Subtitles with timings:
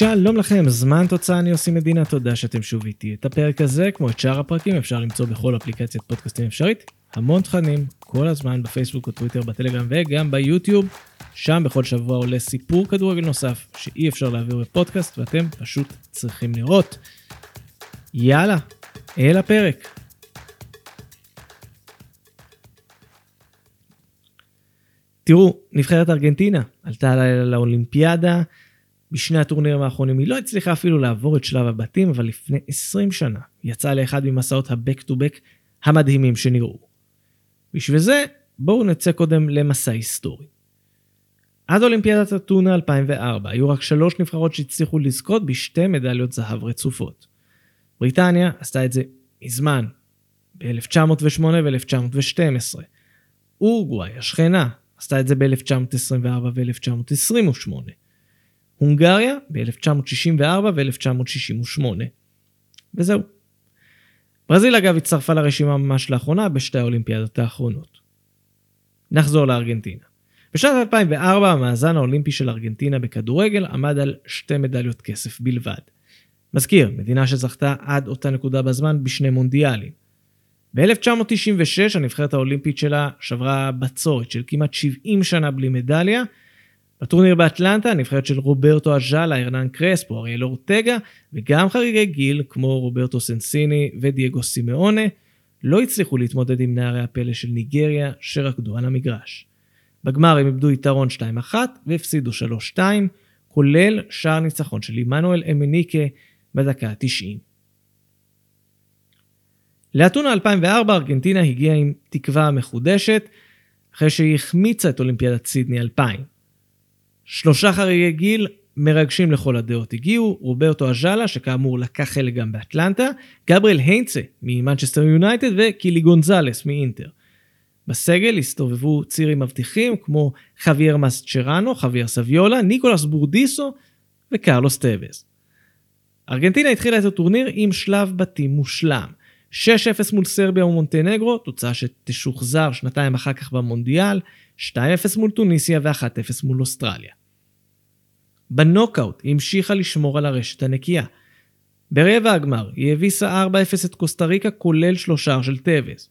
[0.00, 3.14] שלום לכם, זמן תוצאה אני עושים מדינה, תודה שאתם שוב איתי.
[3.14, 6.90] את הפרק הזה, כמו את שאר הפרקים, אפשר למצוא בכל אפליקציית פודקאסטים אפשרית.
[7.14, 10.88] המון תכנים, כל הזמן בפייסבוק או טוויטר, בטלגרם וגם ביוטיוב.
[11.34, 16.98] שם בכל שבוע עולה סיפור כדורגל נוסף שאי אפשר להעביר בפודקאסט ואתם פשוט צריכים לראות.
[18.14, 18.56] יאללה,
[19.18, 20.00] אל הפרק.
[25.24, 28.42] תראו, נבחרת ארגנטינה עלתה לאולימפיאדה,
[29.12, 33.40] בשני הטורנירים האחרונים היא לא הצליחה אפילו לעבור את שלב הבתים, אבל לפני 20 שנה
[33.64, 35.40] יצאה לאחד ממסעות ה-back to back
[35.84, 36.78] המדהימים שנראו.
[37.74, 38.24] בשביל זה,
[38.58, 40.46] בואו נצא קודם למסע היסטורי.
[41.66, 47.26] עד אולימפיאדת אתונה 2004 היו רק שלוש נבחרות שהצליחו לזכות בשתי מדליות זהב רצופות.
[48.00, 49.02] בריטניה עשתה את זה
[49.44, 49.86] מזמן,
[50.54, 52.80] ב-1908 ו-1912.
[53.60, 57.72] אורוגוואי, השכנה, עשתה את זה ב-1924 ו-1928.
[58.80, 60.42] הונגריה ב-1964
[60.74, 61.84] ו-1968.
[62.94, 63.20] וזהו.
[64.48, 67.98] ברזיל אגב הצטרפה לרשימה ממש לאחרונה בשתי האולימפיאדות האחרונות.
[69.10, 70.02] נחזור לארגנטינה.
[70.54, 75.80] בשנת 2004 המאזן האולימפי של ארגנטינה בכדורגל עמד על שתי מדליות כסף בלבד.
[76.54, 79.92] מזכיר, מדינה שזכתה עד אותה נקודה בזמן בשני מונדיאלים.
[80.74, 86.22] ב-1996 הנבחרת האולימפית שלה שברה בצורת של כמעט 70 שנה בלי מדליה.
[87.02, 90.96] בטורניר באטלנטה הנבחרת של רוברטו אג'אלה, ארנן קרספו, אריאל אורטגה
[91.32, 95.02] וגם חריגי גיל כמו רוברטו סנסיני ודייגו סימאונה
[95.64, 99.46] לא הצליחו להתמודד עם נערי הפלא של ניגריה שרקדו על המגרש.
[100.04, 101.08] בגמר הם איבדו יתרון
[101.52, 101.54] 2-1
[101.86, 102.30] והפסידו
[102.76, 102.80] 3-2,
[103.48, 105.98] כולל שער ניצחון של עמנואל אמניקה
[106.54, 107.38] בדקה ה-90.
[109.94, 113.28] לאתונה 2004 ארגנטינה הגיעה עם תקווה מחודשת,
[113.94, 116.29] אחרי שהיא החמיצה את אולימפיאדת סידני 2000.
[117.24, 123.08] שלושה חריגי גיל מרגשים לכל הדעות הגיעו, רוברטו אז'אלה, שכאמור לקח חלק גם באטלנטה,
[123.50, 127.08] גבריאל היינצה ממנצ'סטר יונייטד וקילי גונזלס מאינטר.
[127.86, 130.32] בסגל הסתובבו צירים מבטיחים כמו
[130.62, 133.74] חוויאר מסצ'רנו, חוויאר סביולה, ניקולס בורדיסו
[134.32, 135.24] וקרלוס טבז.
[136.30, 139.08] ארגנטינה התחילה את הטורניר עם שלב בתים מושלם.
[139.52, 139.54] 6-0
[140.12, 144.20] מול סרביה ומונטנגרו, תוצאה שתשוחזר שנתיים אחר כך במונדיאל,
[144.60, 144.78] 2-0
[145.16, 147.12] מול טוניסיה ו-1-0 מול אוסטרליה.
[148.50, 151.04] בנוקאוט היא המשיכה לשמור על הרשת הנקייה.
[151.90, 153.50] ברבע הגמר היא הביסה 4-0
[153.84, 156.10] את קוסטה ריקה כולל שלושה של טבס.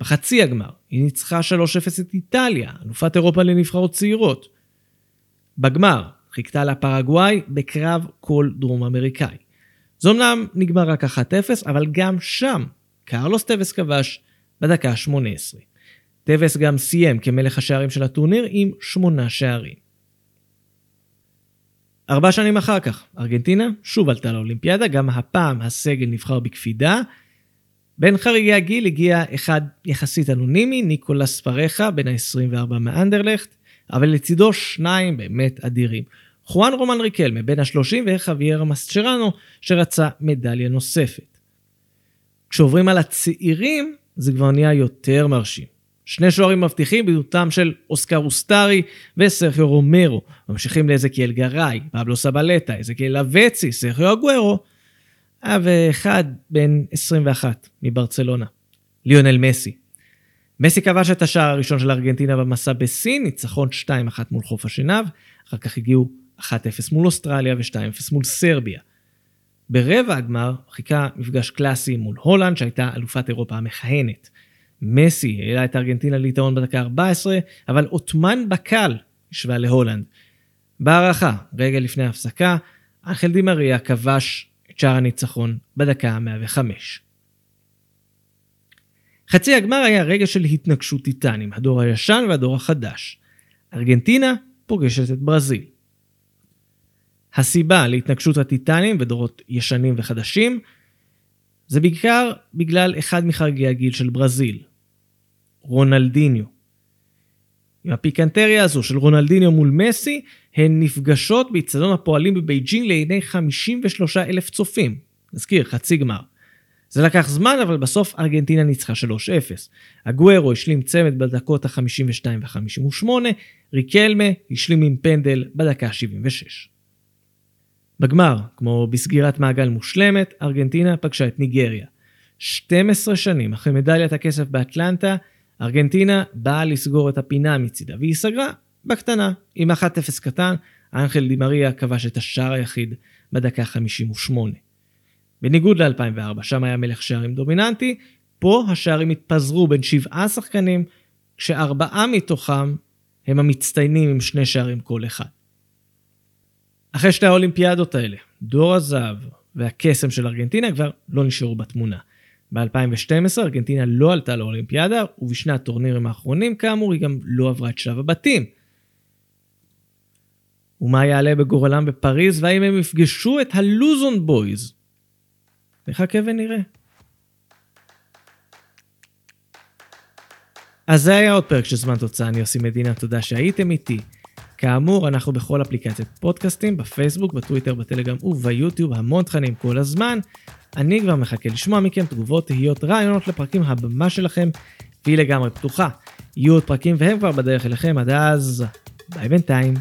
[0.00, 4.46] בחצי הגמר היא ניצחה 3-0 את איטליה, אלופת אירופה לנבחרות צעירות.
[5.58, 9.36] בגמר חיכתה לה פרגוואי בקרב כל דרום אמריקאי.
[9.98, 11.08] זה אמנם נגמר רק 1-0,
[11.66, 12.64] אבל גם שם
[13.04, 14.20] קרלוס טבס כבש
[14.60, 15.65] בדקה ה-18.
[16.26, 19.74] טבס גם סיים כמלך השערים של הטורניר עם שמונה שערים.
[22.10, 27.00] ארבע שנים אחר כך, ארגנטינה שוב עלתה לאולימפיאדה, גם הפעם הסגל נבחר בקפידה.
[27.98, 33.54] בין חריגי הגיל הגיע אחד יחסית אנונימי, ניקולס פרחה, בן ה-24 מאנדרלכט,
[33.92, 36.04] אבל לצידו שניים באמת אדירים.
[36.44, 41.38] חואן רומן ריקל מבין ה-30 וחוויאר מסצ'רנו שרצה מדליה נוספת.
[42.50, 45.75] כשעוברים על הצעירים זה כבר נהיה יותר מרשים.
[46.06, 48.82] שני שוערים מבטיחים בדמותם של אוסקר אוסטרי
[49.16, 50.22] וסרחיו רומרו.
[50.48, 54.58] ממשיכים לאזקיאל גראי, פבלו סבלטה, אזקיאל אבצי, סרחיו אגוורו.
[55.62, 58.46] ואחד בן 21 מברצלונה,
[59.04, 59.76] ליונל מסי.
[60.60, 63.90] מסי כבש את השער הראשון של ארגנטינה במסע בסין, ניצחון 2-1
[64.30, 65.06] מול חוף השנהב,
[65.48, 66.42] אחר כך הגיעו 1-0
[66.92, 68.80] מול אוסטרליה ו-2-0 מול סרביה.
[69.70, 74.30] ברבע הגמר חיכה מפגש קלאסי מול הולנד שהייתה אלופת אירופה המכהנת.
[74.82, 77.38] מסי העלה את ארגנטינה ליתרון בדקה 14,
[77.68, 78.96] אבל עות'מן בקל
[79.32, 80.04] השווה להולנד.
[80.80, 82.56] בהערכה, רגע לפני ההפסקה,
[83.06, 86.58] אנחל דימריה כבש את שער הניצחון בדקה ה-105.
[89.30, 93.18] חצי הגמר היה רגע של התנגשות טיטנים, הדור הישן והדור החדש.
[93.74, 94.34] ארגנטינה
[94.66, 95.64] פוגשת את ברזיל.
[97.34, 100.60] הסיבה להתנגשות הטיטנים ודורות ישנים וחדשים
[101.68, 104.58] זה בעיקר בגלל אחד מחגי הגיל של ברזיל,
[105.60, 106.44] רונלדיניו.
[107.84, 110.24] עם הפיקנטריה הזו של רונלדיניו מול מסי,
[110.54, 114.98] הן נפגשות באיצטדיון הפועלים בבייג'ינג לעיני 53 אלף צופים.
[115.32, 116.20] נזכיר, חצי גמר.
[116.90, 118.96] זה לקח זמן, אבל בסוף ארגנטינה ניצחה 3-0.
[120.06, 123.06] אגוורו השלים צמד בדקות ה-52 ו-58,
[123.74, 126.75] ריקלמה השלים עם פנדל בדקה ה-76.
[128.00, 131.86] בגמר, כמו בסגירת מעגל מושלמת, ארגנטינה פגשה את ניגריה.
[132.38, 135.16] 12 שנים אחרי מדליית הכסף באטלנטה,
[135.60, 138.50] ארגנטינה באה לסגור את הפינה מצידה, והיא סגרה
[138.84, 139.74] בקטנה, עם 1-0
[140.20, 140.54] קטן,
[140.94, 142.94] אנחל דימריה כבש את השער היחיד
[143.32, 144.52] בדקה 58.
[145.42, 147.98] בניגוד ל-2004, שם היה מלך שערים דומיננטי,
[148.38, 150.84] פה השערים התפזרו בין שבעה שחקנים,
[151.36, 152.74] כשארבעה מתוכם
[153.26, 155.35] הם המצטיינים עם שני שערים כל אחד.
[156.96, 159.16] אחרי שתי האולימפיאדות האלה, דור הזהב
[159.54, 161.98] והקסם של ארגנטינה כבר לא נשארו בתמונה.
[162.52, 167.98] ב-2012 ארגנטינה לא עלתה לאולימפיאדה, ובשני הטורנירים האחרונים כאמור היא גם לא עברה את שלב
[167.98, 168.44] הבתים.
[170.80, 174.72] ומה יעלה בגורלם בפריז, והאם הם יפגשו את הלוזון בויז?
[175.88, 176.58] נחכה ונראה.
[180.86, 183.98] אז זה היה עוד פרק של זמן תוצאה, אני עושה מדינה, תודה שהייתם איתי.
[184.58, 190.18] כאמור, אנחנו בכל אפליקציית פודקאסטים, בפייסבוק, בטוויטר, בטלגרם וביוטיוב, המון תכנים כל הזמן.
[190.76, 194.48] אני כבר מחכה לשמוע מכם תגובות, תהיות, רעיונות לפרקים, הבמה שלכם,
[195.04, 195.88] והיא לגמרי פתוחה.
[196.36, 198.64] יהיו עוד פרקים והם כבר בדרך אליכם, עד אז,
[199.08, 199.74] ביי בינתיים.